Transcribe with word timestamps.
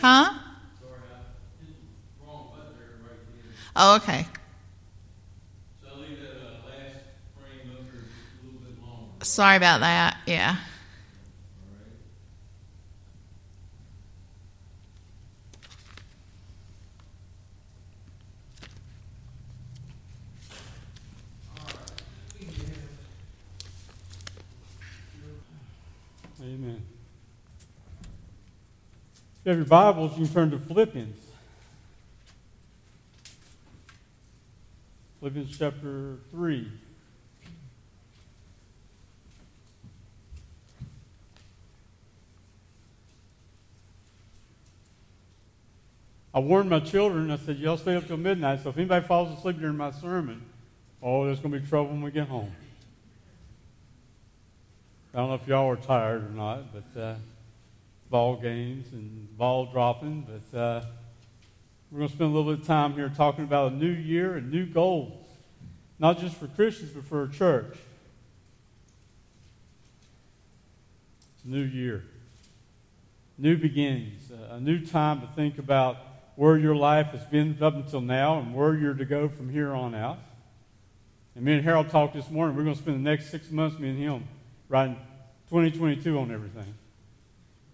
Huh? 0.00 0.32
Oh, 3.76 3.96
okay. 3.96 4.26
Sorry 9.22 9.56
about 9.56 9.80
that. 9.80 10.16
Yeah. 10.26 10.56
Amen. 26.42 26.82
If 29.39 29.39
have 29.50 29.58
your 29.58 29.66
Bibles, 29.66 30.16
you 30.16 30.26
can 30.26 30.34
turn 30.34 30.50
to 30.52 30.58
Philippians. 30.60 31.18
Philippians 35.18 35.58
chapter 35.58 36.18
3. 36.30 36.70
I 46.32 46.38
warned 46.38 46.70
my 46.70 46.78
children, 46.78 47.32
I 47.32 47.36
said, 47.36 47.58
Y'all 47.58 47.76
stay 47.76 47.96
up 47.96 48.06
till 48.06 48.18
midnight, 48.18 48.62
so 48.62 48.68
if 48.68 48.78
anybody 48.78 49.04
falls 49.04 49.36
asleep 49.36 49.58
during 49.58 49.76
my 49.76 49.90
sermon, 49.90 50.42
oh, 51.02 51.26
there's 51.26 51.40
going 51.40 51.52
to 51.52 51.58
be 51.58 51.66
trouble 51.66 51.90
when 51.90 52.02
we 52.02 52.12
get 52.12 52.28
home. 52.28 52.52
I 55.12 55.18
don't 55.18 55.28
know 55.28 55.34
if 55.34 55.48
y'all 55.48 55.68
are 55.68 55.74
tired 55.74 56.24
or 56.24 56.30
not, 56.30 56.66
but 56.72 57.00
uh, 57.00 57.14
ball 58.10 58.36
games 58.36 58.92
and 58.92 59.38
ball 59.38 59.66
dropping, 59.66 60.26
but 60.28 60.58
uh, 60.58 60.84
we're 61.90 61.98
going 61.98 62.08
to 62.08 62.14
spend 62.14 62.32
a 62.32 62.36
little 62.36 62.52
bit 62.52 62.60
of 62.60 62.66
time 62.66 62.92
here 62.94 63.08
talking 63.08 63.44
about 63.44 63.72
a 63.72 63.74
new 63.74 63.90
year 63.90 64.34
and 64.36 64.50
new 64.50 64.66
goals, 64.66 65.26
not 65.98 66.18
just 66.18 66.36
for 66.36 66.48
Christians, 66.48 66.90
but 66.90 67.04
for 67.04 67.22
a 67.22 67.30
church. 67.30 67.78
It's 71.34 71.44
a 71.44 71.48
new 71.48 71.62
year, 71.62 72.04
new 73.38 73.56
beginnings, 73.56 74.32
a 74.50 74.58
new 74.58 74.84
time 74.84 75.20
to 75.20 75.28
think 75.28 75.58
about 75.58 75.96
where 76.34 76.56
your 76.56 76.74
life 76.74 77.08
has 77.08 77.24
been 77.26 77.56
up 77.62 77.74
until 77.74 78.00
now 78.00 78.40
and 78.40 78.54
where 78.54 78.74
you're 78.74 78.94
to 78.94 79.04
go 79.04 79.28
from 79.28 79.50
here 79.50 79.72
on 79.72 79.94
out. 79.94 80.18
And 81.36 81.44
me 81.44 81.54
and 81.54 81.62
Harold 81.62 81.90
talked 81.90 82.14
this 82.14 82.28
morning. 82.28 82.56
We're 82.56 82.64
going 82.64 82.74
to 82.74 82.82
spend 82.82 82.96
the 82.96 83.08
next 83.08 83.30
six 83.30 83.50
months, 83.52 83.78
me 83.78 83.90
and 83.90 83.98
him, 83.98 84.28
writing 84.68 84.96
2022 85.48 86.18
on 86.18 86.32
everything. 86.32 86.74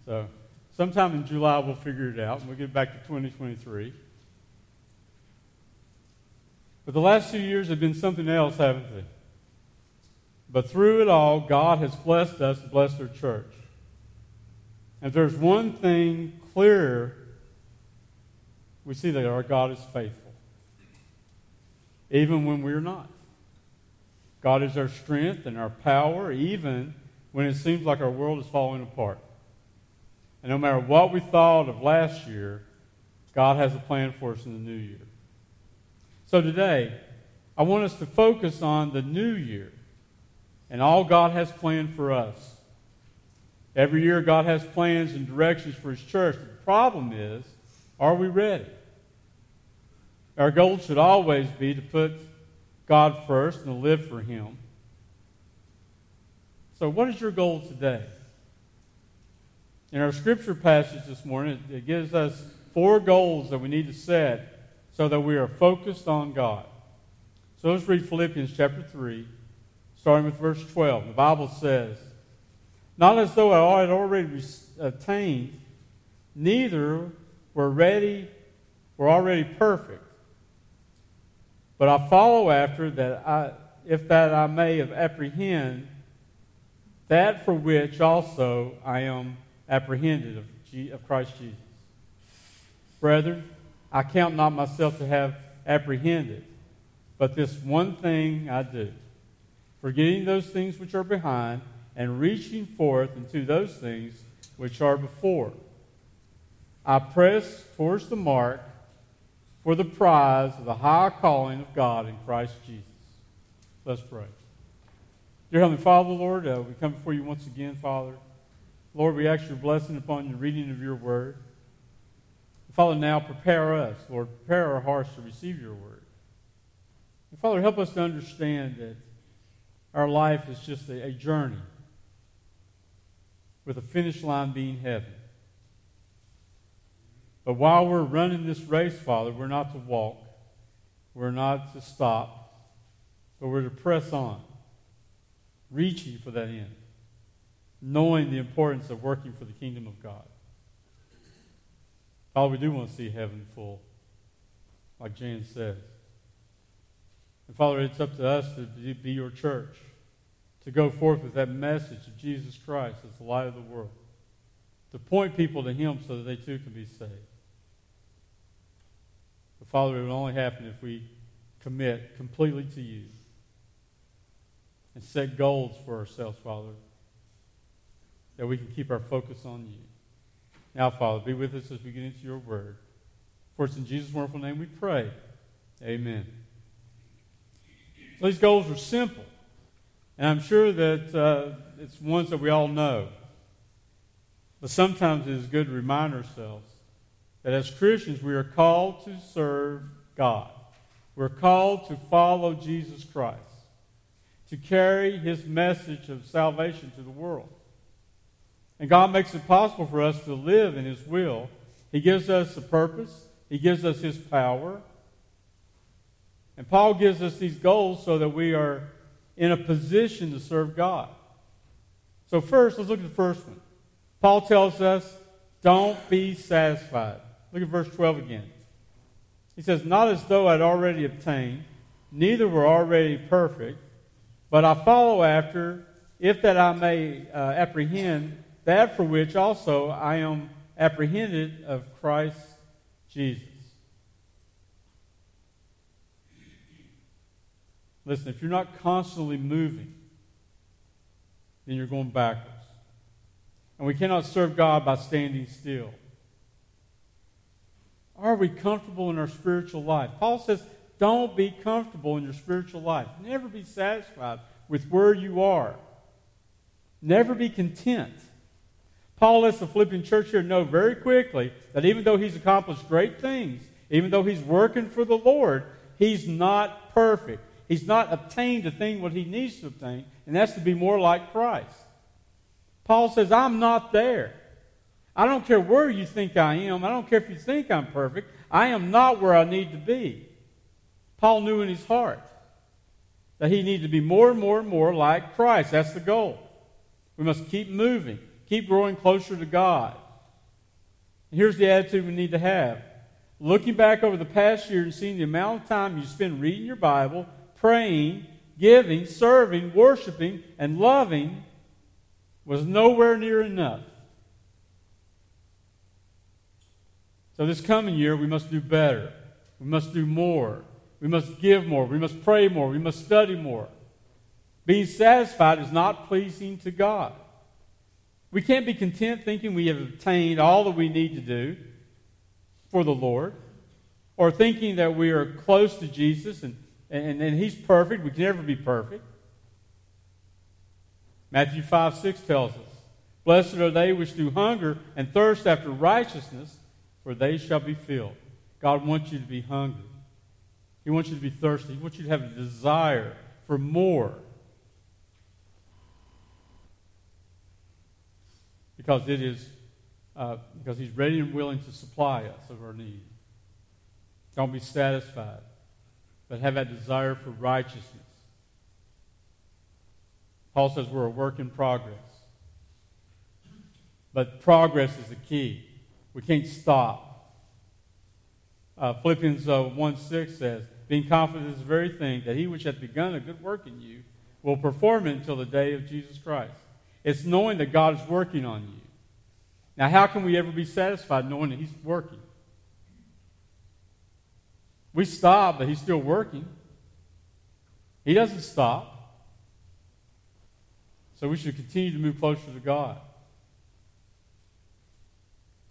So 0.07 0.29
sometime 0.77 1.15
in 1.15 1.27
July 1.27 1.59
we'll 1.59 1.75
figure 1.75 2.09
it 2.09 2.21
out 2.21 2.39
and 2.39 2.49
we'll 2.49 2.57
get 2.57 2.73
back 2.73 2.93
to 2.93 2.99
2023. 3.09 3.93
But 6.85 6.95
the 6.95 7.01
last 7.01 7.33
two 7.33 7.41
years 7.41 7.69
have 7.69 7.81
been 7.81 7.95
something 7.95 8.29
else, 8.29 8.57
haven't 8.57 8.95
they? 8.95 9.05
But 10.49 10.71
through 10.71 11.03
it 11.03 11.09
all, 11.09 11.41
God 11.41 11.79
has 11.79 11.95
blessed 11.97 12.41
us, 12.41 12.61
and 12.61 12.71
blessed 12.71 13.01
our 13.01 13.09
church. 13.09 13.53
And 15.03 15.09
if 15.09 15.13
there's 15.13 15.35
one 15.35 15.73
thing 15.73 16.41
clear, 16.53 17.17
we 18.85 18.95
see 18.95 19.11
that 19.11 19.27
our 19.27 19.43
God 19.43 19.73
is 19.73 19.81
faithful, 19.93 20.33
even 22.09 22.45
when 22.45 22.63
we're 22.63 22.81
not. 22.81 23.11
God 24.41 24.63
is 24.63 24.79
our 24.79 24.87
strength 24.87 25.45
and 25.47 25.59
our 25.59 25.71
power, 25.71 26.31
even 26.31 26.95
when 27.33 27.47
it 27.47 27.55
seems 27.55 27.85
like 27.85 28.01
our 28.01 28.11
world 28.11 28.39
is 28.39 28.47
falling 28.47 28.85
apart. 28.85 29.19
And 30.47 30.53
no 30.53 30.59
matter 30.59 30.79
what 30.79 31.13
we 31.13 31.19
thought 31.19 31.69
of 31.69 31.83
last 31.83 32.29
year, 32.29 32.63
God 33.35 33.57
has 33.57 33.75
a 33.75 33.81
plan 33.81 34.13
for 34.13 34.33
us 34.33 34.47
in 34.47 34.53
the 34.53 34.61
new 34.61 34.77
year. 34.77 35.01
So 36.27 36.41
today, 36.41 37.01
I 37.59 37.65
want 37.65 37.83
us 37.83 37.99
to 37.99 38.07
focus 38.07 38.63
on 38.63 38.93
the 38.93 39.03
new 39.03 39.35
year 39.35 39.73
and 40.71 40.81
all 40.81 41.03
God 41.03 41.33
has 41.33 41.51
planned 41.51 41.97
for 41.97 42.13
us. 42.13 42.55
Every 43.75 44.05
year, 44.05 44.23
God 44.23 44.45
has 44.45 44.65
plans 44.65 45.15
and 45.15 45.27
directions 45.27 45.75
for 45.75 45.91
His 45.91 46.03
church. 46.05 46.37
The 46.37 46.47
problem 46.65 47.13
is, 47.13 47.43
are 47.99 48.15
we 48.15 48.29
ready? 48.29 48.67
Our 50.39 50.53
goal 50.53 50.79
should 50.79 50.97
always 50.97 51.49
be 51.59 51.75
to 51.75 51.83
put 51.83 52.13
God 52.87 53.25
first 53.27 53.63
and 53.63 53.67
to 53.67 53.73
live 53.73 54.07
for 54.07 54.21
Him. 54.21 54.59
So, 56.79 56.89
what 56.89 57.09
is 57.09 57.21
your 57.21 57.33
goal 57.33 57.63
today? 57.63 58.05
In 59.93 60.01
our 60.01 60.13
scripture 60.13 60.55
passage 60.55 61.07
this 61.07 61.25
morning, 61.25 61.63
it 61.71 61.87
gives 61.87 62.15
us 62.15 62.45
four 62.73 63.01
goals 63.01 63.51
that 63.51 63.59
we 63.59 63.69
need 63.69 63.87
to 63.87 63.93
set 63.93 64.71
so 64.93 65.09
that 65.09 65.21
we 65.21 65.37
are 65.37 65.49
focused 65.49 66.09
on 66.09 66.33
God. 66.33 66.67
So 67.61 67.73
let's 67.73 67.89
read 67.89 68.09
Philippians 68.09 68.57
chapter 68.57 68.83
3, 68.83 69.27
starting 69.97 70.27
with 70.27 70.35
verse 70.35 70.65
12. 70.73 71.07
The 71.07 71.13
Bible 71.13 71.49
says, 71.49 71.99
Not 72.99 73.19
as 73.19 73.35
though 73.35 73.53
I 73.53 73.81
had 73.81 73.91
already 73.91 74.43
attained, 74.81 75.61
neither 76.35 77.11
were 77.55 77.71
ready, 77.71 78.29
were 78.97 79.09
already 79.09 79.45
perfect 79.45 80.03
but 81.79 81.89
I 81.89 82.09
follow 82.09 82.51
after 82.51 82.91
that 82.93 83.27
I, 83.27 83.53
if 83.87 84.09
that 84.09 84.33
I 84.33 84.47
may 84.47 84.81
apprehend 84.81 85.89
that 87.09 87.45
for 87.45 87.55
which 87.55 88.01
also 88.01 88.75
I 88.85 89.01
am 89.01 89.37
apprehended 89.69 90.39
of, 90.39 90.45
of 90.93 91.07
Christ 91.07 91.33
Jesus. 91.39 91.59
Brethren, 93.01 93.49
I 93.93 94.03
count 94.03 94.35
not 94.35 94.51
myself 94.51 94.99
to 94.99 95.07
have 95.07 95.37
apprehended, 95.67 96.45
but 97.19 97.35
this 97.35 97.55
one 97.63 97.97
thing 97.97 98.49
I 98.49 98.63
do, 98.63 98.93
forgetting 99.81 100.25
those 100.25 100.47
things 100.47 100.79
which 100.79 100.95
are 100.95 101.05
behind 101.05 101.63
and 101.95 102.21
reaching 102.21 102.67
forth 102.67 103.17
into 103.17 103.45
those 103.45 103.75
things 103.77 104.15
which 104.57 104.81
are 104.81 104.97
before. 104.97 105.53
I 106.85 106.99
press 106.99 107.65
towards 107.77 108.09
the 108.09 108.17
mark 108.17 108.63
for 109.65 109.75
the 109.75 109.85
prize 109.85 110.53
of 110.59 110.65
the 110.65 110.75
high 110.75 111.11
calling 111.11 111.61
of 111.61 111.75
God 111.75 112.07
in 112.07 112.17
Christ 112.25 112.55
Jesus. 112.67 112.85
Let's 113.85 114.01
pray. 114.01 114.27
Dear 115.51 115.61
Heavenly 115.61 115.83
Father, 115.83 116.11
Lord, 116.11 116.47
uh, 116.47 116.63
we 116.67 116.75
come 116.75 116.93
before 116.93 117.13
you 117.13 117.23
once 117.23 117.47
again, 117.47 117.77
Father. 117.77 118.15
Lord, 118.97 119.15
we 119.15 119.29
ask 119.29 119.47
your 119.47 119.59
blessing 119.59 119.99
upon 119.99 120.31
the 120.31 120.37
reading 120.37 120.71
of 120.71 120.81
your 120.81 120.95
word. 120.95 121.37
Father, 122.73 122.95
now 122.95 123.21
prepare 123.21 123.75
us, 123.75 123.97
Lord, 124.09 124.29
prepare 124.39 124.75
our 124.75 124.81
hearts 124.81 125.15
to 125.15 125.21
receive 125.21 125.61
your 125.61 125.75
word. 125.75 126.03
And 127.31 127.39
Father, 127.39 127.61
help 127.61 127.77
us 127.77 127.93
to 127.93 128.03
understand 128.03 128.77
that 128.79 128.97
our 129.93 130.09
life 130.09 130.49
is 130.49 130.61
just 130.61 130.89
a, 130.89 131.05
a 131.05 131.13
journey 131.13 131.61
with 133.67 133.77
a 133.77 133.83
finish 133.83 134.23
line 134.23 134.53
being 134.53 134.79
heaven. 134.79 135.13
But 137.45 137.55
while 137.55 137.87
we're 137.87 138.03
running 138.03 138.47
this 138.47 138.61
race, 138.61 138.99
Father, 138.99 139.31
we're 139.31 139.47
not 139.47 139.73
to 139.73 139.79
walk, 139.79 140.17
we're 141.13 141.31
not 141.31 141.75
to 141.75 141.83
stop, 141.83 142.71
but 143.41 143.49
we're 143.49 143.63
to 143.63 143.71
press 143.71 144.15
on, 144.15 144.43
reaching 145.71 146.17
for 146.17 146.31
that 146.31 146.49
end, 146.49 146.75
knowing 147.81 148.31
the 148.31 148.39
importance 148.39 148.91
of 148.91 149.03
working 149.03 149.33
for 149.33 149.45
the 149.45 149.53
kingdom 149.53 149.87
of 149.87 150.03
God. 150.03 150.25
Father, 152.35 152.53
we 152.53 152.59
do 152.59 152.71
want 152.71 152.91
to 152.91 152.95
see 152.95 153.11
heaven 153.11 153.47
full, 153.55 153.81
like 155.01 155.15
Jan 155.15 155.43
says. 155.45 155.79
And 157.49 157.57
Father, 157.57 157.81
it's 157.81 158.01
up 158.01 158.17
to 158.17 158.27
us 158.27 158.55
to 158.57 158.95
be 158.95 159.13
your 159.13 159.31
church, 159.31 159.77
to 160.65 160.71
go 160.71 160.91
forth 160.91 161.23
with 161.23 161.35
that 161.35 161.49
message 161.49 162.07
of 162.07 162.17
Jesus 162.19 162.59
Christ 162.59 162.99
as 163.09 163.17
the 163.19 163.25
light 163.25 163.47
of 163.47 163.55
the 163.55 163.61
world, 163.61 163.91
to 164.93 164.99
point 164.99 165.37
people 165.37 165.63
to 165.63 165.73
Him 165.73 166.01
so 166.07 166.19
that 166.19 166.25
they 166.25 166.37
too 166.37 166.59
can 166.59 166.73
be 166.73 166.85
saved. 166.85 167.13
But 169.59 169.69
Father, 169.69 169.99
it 169.99 170.03
would 170.03 170.11
only 170.11 170.35
happen 170.35 170.67
if 170.67 170.83
we 170.83 171.09
commit 171.61 172.17
completely 172.17 172.65
to 172.75 172.81
you 172.81 173.05
and 174.95 175.03
set 175.03 175.37
goals 175.37 175.77
for 175.85 175.97
ourselves, 175.97 176.39
Father, 176.43 176.73
that 178.37 178.47
we 178.47 178.57
can 178.57 178.67
keep 178.69 178.91
our 178.91 179.01
focus 179.01 179.45
on 179.45 179.69
you. 179.71 179.79
Now, 180.75 180.91
Father, 180.91 181.25
be 181.25 181.33
with 181.33 181.55
us 181.55 181.71
as 181.71 181.83
we 181.83 181.91
get 181.91 182.03
into 182.03 182.21
your 182.21 182.39
word. 182.39 182.77
For 183.57 183.65
it's 183.65 183.77
in 183.77 183.87
Jesus' 183.87 184.13
wonderful 184.13 184.41
name 184.41 184.59
we 184.59 184.67
pray. 184.67 185.11
Amen. 185.83 186.27
these 188.21 188.39
goals 188.39 188.71
are 188.71 188.77
simple, 188.77 189.25
and 190.17 190.29
I'm 190.29 190.41
sure 190.41 190.73
that 190.73 191.15
uh, 191.15 191.83
it's 191.83 192.01
ones 192.01 192.31
that 192.31 192.39
we 192.39 192.51
all 192.51 192.69
know. 192.69 193.09
But 194.61 194.71
sometimes 194.71 195.27
it 195.27 195.35
is 195.35 195.47
good 195.47 195.67
to 195.67 195.73
remind 195.73 196.15
ourselves 196.15 196.73
that 197.43 197.53
as 197.53 197.71
Christians 197.71 198.23
we 198.23 198.35
are 198.35 198.45
called 198.45 199.05
to 199.05 199.19
serve 199.33 199.83
God. 200.17 200.51
We're 201.15 201.29
called 201.29 201.87
to 201.89 201.97
follow 201.97 202.55
Jesus 202.55 203.05
Christ, 203.05 203.39
to 204.51 204.57
carry 204.57 205.17
his 205.17 205.47
message 205.47 206.09
of 206.09 206.27
salvation 206.27 206.93
to 206.97 207.03
the 207.03 207.11
world. 207.11 207.49
And 208.79 208.91
God 208.91 209.13
makes 209.13 209.35
it 209.35 209.47
possible 209.47 209.87
for 209.87 210.03
us 210.03 210.23
to 210.25 210.35
live 210.35 210.77
in 210.77 210.85
his 210.85 211.07
will 211.07 211.49
He 211.93 212.01
gives 212.01 212.29
us 212.29 212.57
a 212.57 212.63
purpose, 212.63 213.27
He 213.49 213.59
gives 213.59 213.85
us 213.85 214.01
His 214.01 214.19
power. 214.19 214.81
And 216.59 216.69
Paul 216.69 216.95
gives 216.95 217.21
us 217.21 217.37
these 217.37 217.57
goals 217.57 218.05
so 218.05 218.19
that 218.19 218.31
we 218.31 218.55
are 218.55 218.89
in 219.37 219.53
a 219.53 219.57
position 219.57 220.33
to 220.33 220.41
serve 220.41 220.75
God. 220.75 221.11
So, 222.31 222.41
first, 222.41 222.79
let's 222.79 222.89
look 222.89 223.01
at 223.01 223.09
the 223.09 223.15
first 223.15 223.47
one. 223.47 223.61
Paul 224.23 224.41
tells 224.41 224.81
us, 224.81 225.17
don't 225.63 225.99
be 226.09 226.35
satisfied. 226.35 227.21
Look 227.53 227.63
at 227.63 227.69
verse 227.69 227.89
12 227.89 228.19
again. 228.19 228.51
He 229.55 229.63
says, 229.63 229.85
Not 229.85 230.09
as 230.09 230.25
though 230.25 230.49
I'd 230.49 230.61
already 230.61 231.05
obtained, 231.05 231.65
neither 232.11 232.49
were 232.49 232.67
already 232.67 233.19
perfect, 233.19 233.79
but 234.51 234.65
I 234.65 234.75
follow 234.75 235.23
after, 235.23 235.87
if 236.19 236.43
that 236.43 236.57
I 236.57 236.73
may 236.73 237.27
uh, 237.33 237.37
apprehend 237.37 238.43
that 238.67 238.97
for 238.97 239.05
which 239.05 239.35
also 239.35 239.89
I 239.89 240.17
am 240.17 240.51
apprehended 240.77 241.65
of 241.65 241.85
Christ 242.01 242.39
Jesus. 243.09 243.43
Listen, 248.05 248.29
if 248.29 248.43
you're 248.43 248.51
not 248.51 248.79
constantly 248.81 249.37
moving, 249.37 249.95
then 251.67 251.77
you're 251.77 251.87
going 251.87 252.11
backwards. 252.11 252.53
And 253.79 253.87
we 253.87 253.95
cannot 253.95 254.27
serve 254.27 254.57
God 254.57 254.85
by 254.85 254.97
standing 254.97 255.47
still. 255.47 255.93
Are 258.17 258.35
we 258.35 258.49
comfortable 258.49 259.11
in 259.11 259.19
our 259.19 259.29
spiritual 259.29 259.83
life? 259.83 260.11
Paul 260.19 260.39
says, 260.39 260.63
don't 260.99 261.37
be 261.37 261.55
comfortable 261.63 262.17
in 262.17 262.25
your 262.25 262.33
spiritual 262.33 262.81
life. 262.81 263.09
Never 263.23 263.49
be 263.49 263.65
satisfied 263.65 264.41
with 264.69 264.89
where 264.89 265.13
you 265.13 265.43
are. 265.43 265.77
Never 267.01 267.35
be 267.35 267.49
content. 267.49 268.15
Paul 269.17 269.41
lets 269.43 269.59
the 269.59 269.67
Philippian 269.67 270.03
church 270.03 270.31
here 270.31 270.43
know 270.43 270.65
very 270.65 270.95
quickly 270.95 271.53
that 271.73 271.85
even 271.85 272.05
though 272.05 272.17
he's 272.17 272.37
accomplished 272.37 272.89
great 272.89 273.21
things, 273.21 273.63
even 273.91 274.11
though 274.11 274.23
he's 274.23 274.41
working 274.41 274.89
for 274.89 275.05
the 275.05 275.17
Lord, 275.17 275.65
he's 275.99 276.29
not 276.29 276.93
perfect. 276.93 277.43
He's 277.69 277.87
not 277.87 278.13
obtained 278.13 278.65
the 278.65 278.71
thing 278.71 279.01
what 279.01 279.13
he 279.13 279.25
needs 279.25 279.61
to 279.61 279.69
obtain, 279.69 280.05
and 280.27 280.37
that's 280.37 280.53
to 280.53 280.61
be 280.61 280.75
more 280.75 281.01
like 281.01 281.33
Christ. 281.33 281.69
Paul 282.85 283.09
says, 283.09 283.33
I'm 283.33 283.59
not 283.59 283.93
there. 283.93 284.35
I 285.17 285.27
don't 285.27 285.47
care 285.47 285.59
where 285.59 285.89
you 285.89 286.05
think 286.05 286.37
I 286.37 286.55
am. 286.55 286.85
I 286.85 286.89
don't 286.89 287.09
care 287.09 287.19
if 287.19 287.31
you 287.31 287.37
think 287.37 287.71
I'm 287.71 287.87
perfect. 287.87 288.31
I 288.51 288.69
am 288.69 288.91
not 288.91 289.21
where 289.21 289.35
I 289.35 289.45
need 289.45 289.73
to 289.73 289.79
be. 289.79 290.29
Paul 291.17 291.41
knew 291.41 291.63
in 291.63 291.69
his 291.69 291.85
heart 291.87 292.21
that 293.39 293.51
he 293.51 293.63
needed 293.63 293.83
to 293.83 293.89
be 293.89 294.01
more 294.01 294.31
and 294.31 294.39
more 294.39 294.61
and 294.61 294.69
more 294.69 294.95
like 294.95 295.35
Christ. 295.35 295.71
That's 295.71 295.93
the 295.93 296.01
goal. 296.01 296.39
We 297.17 297.25
must 297.25 297.49
keep 297.49 297.71
moving, 297.71 298.19
keep 298.49 298.69
growing 298.69 298.97
closer 298.97 299.37
to 299.37 299.47
God. 299.47 299.97
And 301.31 301.39
here's 301.39 301.57
the 301.57 301.69
attitude 301.69 302.07
we 302.07 302.13
need 302.13 302.31
to 302.31 302.39
have. 302.39 302.83
Looking 303.39 303.75
back 303.75 304.03
over 304.03 304.17
the 304.17 304.25
past 304.25 304.71
year 304.71 304.83
and 304.83 304.95
seeing 304.95 305.19
the 305.19 305.25
amount 305.25 305.63
of 305.63 305.69
time 305.69 305.99
you 305.99 306.05
spend 306.05 306.41
reading 306.41 306.65
your 306.65 306.77
Bible, 306.77 307.27
praying, 307.57 308.27
giving, 308.59 309.05
serving, 309.05 309.75
worshiping, 309.75 310.43
and 310.59 310.79
loving 310.79 311.45
was 312.45 312.65
nowhere 312.65 313.17
near 313.17 313.43
enough. 313.43 313.83
So, 317.37 317.45
this 317.45 317.61
coming 317.61 317.97
year, 317.97 318.17
we 318.17 318.27
must 318.27 318.51
do 318.51 318.63
better. 318.63 319.13
We 319.61 319.67
must 319.67 319.93
do 319.93 320.07
more. 320.07 320.65
We 321.01 321.09
must 321.09 321.39
give 321.39 321.67
more. 321.67 321.85
We 321.85 321.99
must 321.99 322.25
pray 322.25 322.49
more. 322.49 322.69
We 322.69 322.79
must 322.79 323.05
study 323.05 323.37
more. 323.37 323.69
Being 324.65 324.87
satisfied 324.87 325.59
is 325.59 325.71
not 325.71 326.09
pleasing 326.09 326.57
to 326.59 326.71
God. 326.71 327.13
We 328.37 328.43
can't 328.43 328.67
be 328.67 328.75
content 328.75 329.25
thinking 329.25 329.55
we 329.55 329.69
have 329.69 329.81
obtained 329.81 330.41
all 330.41 330.65
that 330.65 330.73
we 330.73 330.91
need 330.91 331.15
to 331.15 331.23
do 331.23 331.57
for 332.71 332.85
the 332.85 332.95
Lord, 332.95 333.33
or 334.19 334.31
thinking 334.31 334.77
that 334.77 334.95
we 334.95 335.11
are 335.11 335.33
close 335.37 335.79
to 335.79 335.89
Jesus 335.89 336.43
and, 336.43 336.55
and, 336.91 337.23
and 337.23 337.39
He's 337.39 337.55
perfect. 337.55 338.05
We 338.05 338.11
can 338.11 338.25
never 338.25 338.43
be 338.43 338.55
perfect. 338.55 339.03
Matthew 341.31 341.63
5 341.63 341.95
6 341.95 342.21
tells 342.21 342.51
us, 342.51 342.75
Blessed 343.25 343.55
are 343.55 343.71
they 343.71 343.95
which 343.95 344.15
do 344.15 344.31
hunger 344.31 344.77
and 344.97 345.11
thirst 345.15 345.47
after 345.47 345.71
righteousness, 345.71 346.59
for 347.05 347.15
they 347.15 347.39
shall 347.39 347.61
be 347.61 347.73
filled. 347.73 348.17
God 348.61 348.87
wants 348.87 349.13
you 349.13 349.19
to 349.19 349.25
be 349.25 349.41
hungry. 349.41 349.81
He 350.85 350.91
wants 350.91 351.09
you 351.09 351.17
to 351.17 351.23
be 351.23 351.31
thirsty. 351.31 351.73
He 351.73 351.81
wants 351.81 351.97
you 351.97 352.05
to 352.05 352.11
have 352.11 352.23
a 352.23 352.29
desire 352.29 353.17
for 353.47 353.57
more. 353.57 354.13
Because 358.87 359.09
it 359.09 359.21
is 359.21 359.49
uh, 360.15 360.37
because 360.57 360.79
He's 360.79 360.93
ready 360.93 361.19
and 361.19 361.35
willing 361.35 361.59
to 361.65 361.73
supply 361.73 362.23
us 362.23 362.51
of 362.51 362.63
our 362.63 362.73
need. 362.73 363.03
Don't 364.37 364.53
be 364.53 364.61
satisfied, 364.61 365.41
but 366.29 366.39
have 366.39 366.55
that 366.55 366.73
desire 366.73 367.17
for 367.17 367.31
righteousness. 367.31 368.05
Paul 370.55 370.71
says 370.71 370.87
we're 370.87 371.07
a 371.07 371.11
work 371.11 371.41
in 371.41 371.51
progress. 371.51 371.99
But 374.13 374.41
progress 374.41 374.97
is 374.99 375.09
the 375.09 375.17
key. 375.17 375.69
We 376.15 376.23
can't 376.23 376.47
stop. 376.47 377.35
Uh, 378.79 378.95
Philippians 378.95 379.49
uh, 379.49 379.65
1 379.65 379.97
6 379.97 380.39
says, 380.39 380.63
Being 380.89 381.09
confident 381.09 381.51
of 381.51 381.59
this 381.59 381.67
very 381.67 381.91
thing, 381.91 382.23
that 382.25 382.37
he 382.37 382.47
which 382.47 382.63
hath 382.63 382.81
begun 382.81 383.15
a 383.15 383.21
good 383.21 383.43
work 383.43 383.67
in 383.67 383.81
you 383.81 384.05
will 384.43 384.57
perform 384.57 385.07
it 385.09 385.17
until 385.17 385.37
the 385.37 385.45
day 385.45 385.73
of 385.73 385.87
Jesus 385.87 386.19
Christ. 386.19 386.55
It's 387.05 387.25
knowing 387.25 387.59
that 387.59 387.73
God 387.73 388.01
is 388.01 388.09
working 388.09 388.45
on 388.45 388.63
you. 388.63 388.76
Now, 389.77 389.89
how 389.89 390.07
can 390.07 390.25
we 390.25 390.37
ever 390.37 390.51
be 390.51 390.65
satisfied 390.65 391.29
knowing 391.29 391.51
that 391.51 391.59
He's 391.59 391.73
working? 391.85 392.21
We 394.93 395.05
stop, 395.05 395.59
but 395.59 395.69
He's 395.69 395.81
still 395.81 395.99
working. 395.99 396.47
He 398.05 398.15
doesn't 398.15 398.41
stop. 398.41 398.93
So 401.21 401.29
we 401.29 401.37
should 401.37 401.57
continue 401.57 401.93
to 401.93 401.99
move 401.99 402.19
closer 402.19 402.45
to 402.53 402.61
God. 402.61 402.99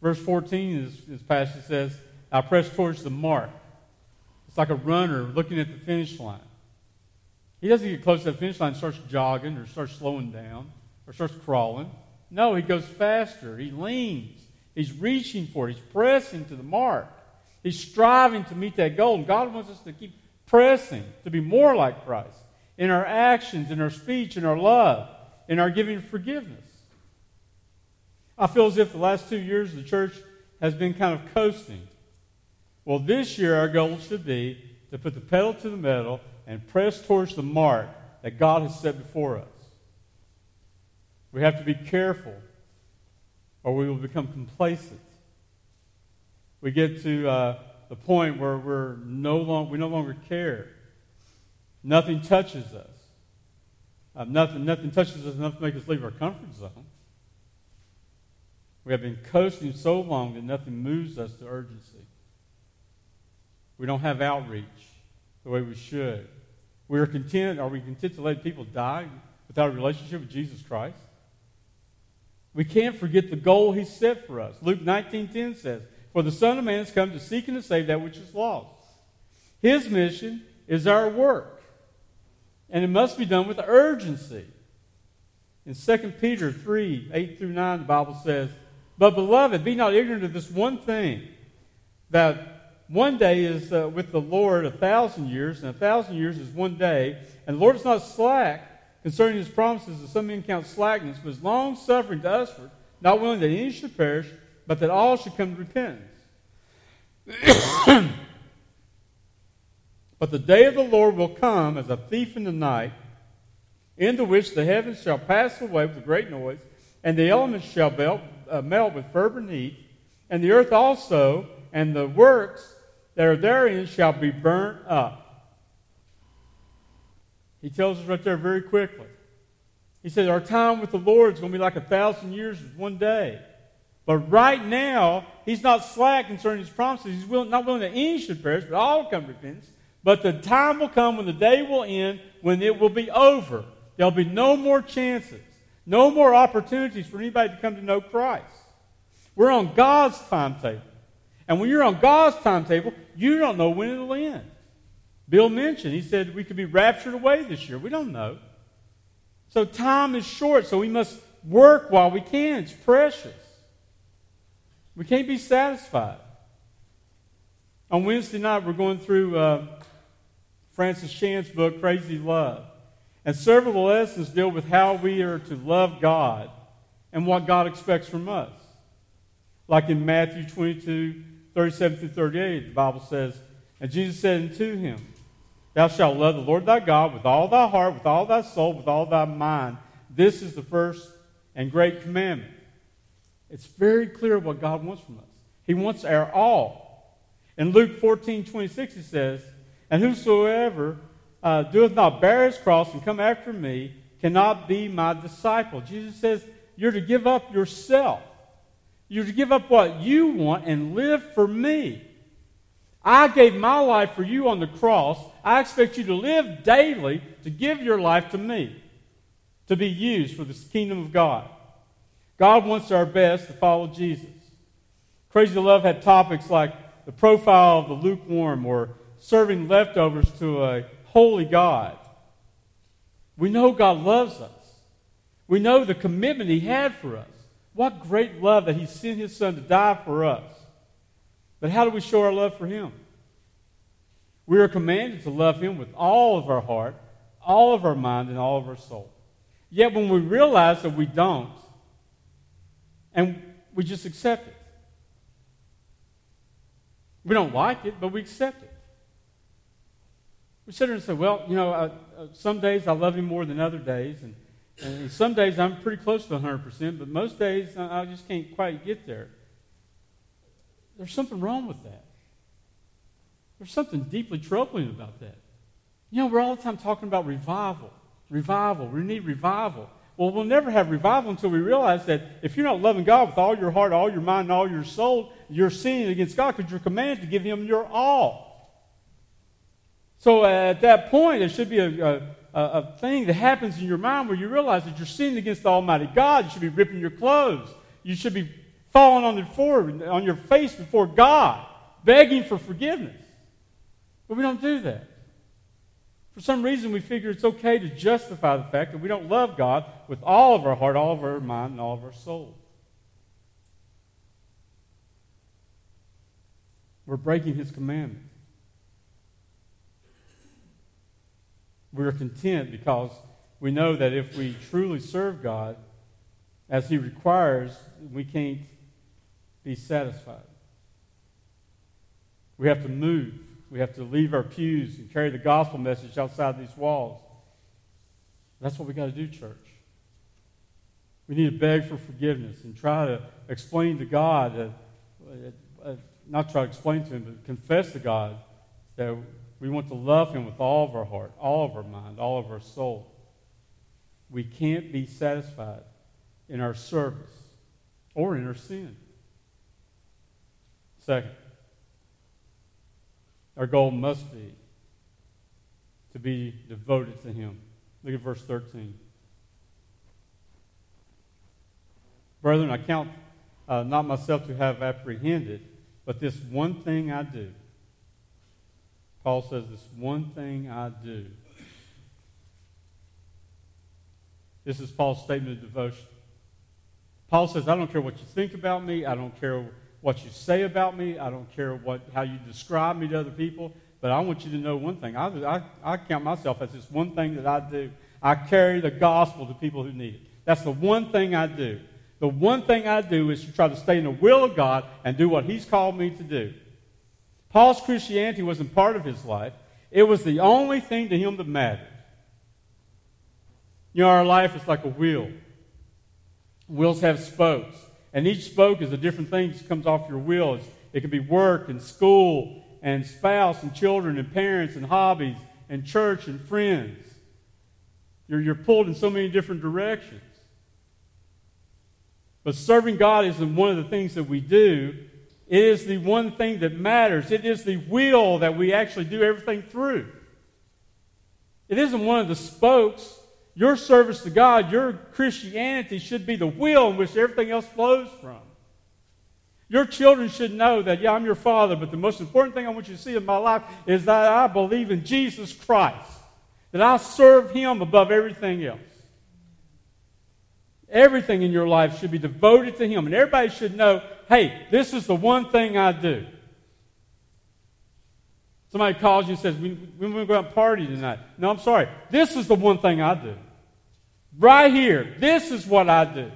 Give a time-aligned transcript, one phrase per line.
[0.01, 1.97] Verse 14 is this passage says,
[2.31, 3.49] I press towards the mark.
[4.47, 6.39] It's like a runner looking at the finish line.
[7.61, 10.71] He doesn't get close to the finish line starts jogging or starts slowing down
[11.07, 11.89] or starts crawling.
[12.35, 13.57] No, he goes faster.
[13.57, 14.39] He leans.
[14.75, 15.73] He's reaching for it.
[15.73, 17.07] He's pressing to the mark.
[17.63, 19.15] He's striving to meet that goal.
[19.15, 20.13] And God wants us to keep
[20.45, 22.37] pressing to be more like Christ
[22.77, 25.09] in our actions, in our speech, in our love
[25.47, 26.59] in our giving forgiveness.
[28.37, 30.13] I feel as if the last two years the church
[30.61, 31.87] has been kind of coasting.
[32.83, 36.65] Well, this year our goal should be to put the pedal to the metal and
[36.67, 37.87] press towards the mark
[38.21, 39.47] that God has set before us.
[41.35, 42.33] We have to be careful
[43.61, 45.01] or we will become complacent.
[46.61, 50.69] We get to uh, the point where we're no long, we no longer care.
[51.83, 52.87] Nothing touches us.
[54.15, 56.85] Uh, nothing, nothing touches us enough to make us leave our comfort zone.
[58.85, 62.05] We have been coasting so long that nothing moves us to urgency.
[63.77, 64.63] We don't have outreach
[65.43, 66.29] the way we should.
[66.87, 69.09] We are content, are we content to let people die
[69.49, 70.95] without a relationship with Jesus Christ?
[72.55, 74.55] We can't forget the goal he set for us.
[74.61, 77.85] Luke 19:10 says, "For the Son of Man has come to seek and to save
[77.87, 78.87] that which is lost."
[79.61, 81.55] His mission is our work
[82.69, 84.45] and it must be done with urgency.
[85.65, 88.49] In 2 Peter 3 8 through 9, the Bible says,
[88.97, 91.27] But beloved, be not ignorant of this one thing,
[92.09, 96.37] that one day is uh, with the Lord a thousand years, and a thousand years
[96.37, 97.19] is one day.
[97.47, 98.74] And the Lord is not slack
[99.05, 102.71] concerning his promises, as some men count slackness, but is long suffering to usward,
[103.01, 104.25] not willing that any should perish,
[104.65, 106.11] but that all should come to repentance.
[110.17, 112.93] but the day of the Lord will come as a thief in the night,
[113.95, 116.57] into which the heavens shall pass away with a great noise,
[117.03, 119.77] and the elements shall melt, uh, melt with fervent heat,
[120.31, 122.73] and the earth also, and the works
[123.13, 125.24] that are therein shall be burnt up.
[127.61, 129.07] He tells us right there very quickly.
[130.03, 132.61] He says, Our time with the Lord is going to be like a thousand years
[132.61, 133.41] with one day.
[134.05, 137.15] But right now, he's not slack concerning his promises.
[137.15, 139.67] He's willing, not willing that any should perish, but all come to repentance.
[140.03, 143.65] But the time will come when the day will end, when it will be over.
[143.97, 145.41] There'll be no more chances,
[145.87, 148.45] no more opportunities for anybody to come to know Christ.
[149.35, 150.81] We're on God's timetable.
[151.47, 154.43] And when you're on God's timetable, you don't know when it'll end.
[155.27, 157.77] Bill mentioned, he said we could be raptured away this year.
[157.77, 158.37] We don't know.
[159.49, 162.63] So time is short, so we must work while we can.
[162.63, 163.33] It's precious.
[164.95, 166.17] We can't be satisfied.
[167.89, 169.65] On Wednesday night, we're going through uh,
[170.71, 172.65] Francis Chan's book, Crazy Love.
[173.23, 176.49] And several lessons deal with how we are to love God
[177.11, 178.51] and what God expects from us.
[179.67, 183.39] Like in Matthew 22, 37 through 38, the Bible says,
[183.79, 184.97] And Jesus said unto him,
[185.75, 188.73] Thou shalt love the Lord thy God with all thy heart, with all thy soul,
[188.73, 189.77] with all thy mind.
[190.09, 191.11] This is the first
[191.53, 192.53] and great commandment.
[193.49, 195.25] It's very clear what God wants from us.
[195.63, 197.21] He wants our all.
[197.57, 199.41] In Luke 14 26, he says,
[199.89, 200.97] And whosoever
[201.43, 205.81] uh, doeth not bear his cross and come after me cannot be my disciple.
[205.81, 206.41] Jesus says,
[206.77, 208.21] You're to give up yourself.
[209.09, 212.01] You're to give up what you want and live for me.
[213.03, 215.19] I gave my life for you on the cross.
[215.45, 218.81] I expect you to live daily to give your life to me,
[219.67, 221.47] to be used for the kingdom of God.
[222.39, 224.25] God wants our best to follow Jesus.
[225.29, 230.85] Crazy Love had topics like the profile of the lukewarm or serving leftovers to a
[231.05, 231.95] holy God.
[233.37, 234.51] We know God loves us.
[235.47, 237.29] We know the commitment He had for us.
[237.73, 240.43] What great love that He sent His Son to die for us.
[241.59, 242.91] But how do we show our love for Him?
[244.47, 246.95] We are commanded to love Him with all of our heart,
[247.41, 249.11] all of our mind, and all of our soul.
[249.69, 251.49] Yet when we realize that we don't,
[253.13, 253.41] and
[253.73, 254.55] we just accept it,
[257.23, 258.71] we don't like it, but we accept it.
[260.67, 263.25] We sit there and say, well, you know, uh, uh, some days I love Him
[263.25, 264.35] more than other days, and,
[264.81, 268.85] and some days I'm pretty close to 100%, but most days I just can't quite
[268.85, 269.29] get there.
[270.97, 272.04] There's something wrong with that.
[273.59, 275.37] There's something deeply troubling about that.
[276.11, 277.91] You know, we're all the time talking about revival.
[278.29, 278.87] Revival.
[278.87, 279.89] We need revival.
[280.17, 283.37] Well, we'll never have revival until we realize that if you're not loving God with
[283.37, 286.71] all your heart, all your mind, and all your soul, you're sinning against God because
[286.71, 288.45] you're commanded to give Him your all.
[290.19, 292.21] So uh, at that point, there should be a, a,
[292.53, 295.69] a thing that happens in your mind where you realize that you're sinning against the
[295.69, 296.45] Almighty God.
[296.45, 297.69] You should be ripping your clothes.
[298.03, 298.49] You should be
[298.91, 301.67] falling on, the floor, on your face before God,
[302.05, 303.24] begging for forgiveness.
[304.27, 305.07] But we don't do that.
[306.33, 309.55] For some reason, we figure it's okay to justify the fact that we don't love
[309.55, 312.57] God with all of our heart, all of our mind, and all of our soul.
[317.05, 318.25] We're breaking His commandment.
[321.93, 323.11] We're content because
[323.61, 325.77] we know that if we truly serve God
[326.69, 327.77] as He requires,
[328.11, 328.59] we can't
[329.63, 330.43] be satisfied.
[332.57, 333.33] We have to move.
[333.69, 337.21] We have to leave our pews and carry the gospel message outside these walls.
[338.61, 339.67] That's what we got to do, church.
[341.27, 344.73] We need to beg for forgiveness and try to explain to God,
[345.27, 345.33] uh,
[345.83, 345.95] uh,
[346.27, 348.37] not try to explain to Him, but confess to God
[348.95, 349.15] that
[349.59, 352.37] we want to love Him with all of our heart, all of our mind, all
[352.37, 353.11] of our soul.
[354.29, 355.83] We can't be satisfied
[356.47, 357.33] in our service
[358.13, 358.95] or in our sin.
[360.99, 361.31] Second,
[363.57, 364.53] our goal must be
[366.13, 367.59] to be devoted to Him.
[368.03, 368.97] Look at verse 13.
[372.41, 373.09] Brethren, I count
[373.67, 375.67] uh, not myself to have apprehended,
[376.05, 377.51] but this one thing I do.
[379.23, 381.25] Paul says, This one thing I do.
[384.63, 386.05] This is Paul's statement of devotion.
[387.29, 389.05] Paul says, I don't care what you think about me.
[389.05, 389.65] I don't care
[390.05, 391.17] what you say about me.
[391.17, 393.73] I don't care what, how you describe me to other people.
[394.01, 395.17] But I want you to know one thing.
[395.17, 397.89] I, I, I count myself as this one thing that I do.
[398.21, 400.21] I carry the gospel to people who need it.
[400.45, 401.79] That's the one thing I do.
[402.19, 404.85] The one thing I do is to try to stay in the will of God
[405.03, 406.53] and do what He's called me to do.
[407.49, 409.53] Paul's Christianity wasn't part of his life,
[409.89, 411.87] it was the only thing to him that mattered.
[413.91, 415.31] You know, our life is like a wheel.
[416.67, 417.75] Wheels have spokes,
[418.15, 420.61] and each spoke is a different thing that comes off your wheels.
[420.93, 425.35] It could be work and school and spouse and children and parents and hobbies
[425.67, 427.05] and church and friends.
[428.29, 430.21] You're, you're pulled in so many different directions.
[432.45, 434.95] But serving God isn't one of the things that we do.
[435.47, 437.31] It is the one thing that matters.
[437.31, 440.07] It is the will that we actually do everything through.
[441.67, 443.19] It isn't one of the spokes.
[443.55, 448.09] Your service to God, your Christianity should be the wheel in which everything else flows
[448.21, 448.39] from.
[449.69, 452.69] Your children should know that, yeah, I'm your father, but the most important thing I
[452.69, 456.11] want you to see in my life is that I believe in Jesus Christ,
[456.71, 458.79] that I serve Him above everything else.
[460.89, 464.93] Everything in your life should be devoted to Him, and everybody should know hey, this
[464.93, 466.25] is the one thing I do.
[468.71, 471.19] Somebody calls you and says, we, we going to go out and party tonight.
[471.37, 471.87] No, I'm sorry.
[472.09, 473.35] This is the one thing I do.
[474.37, 475.15] Right here.
[475.19, 476.31] This is what I do.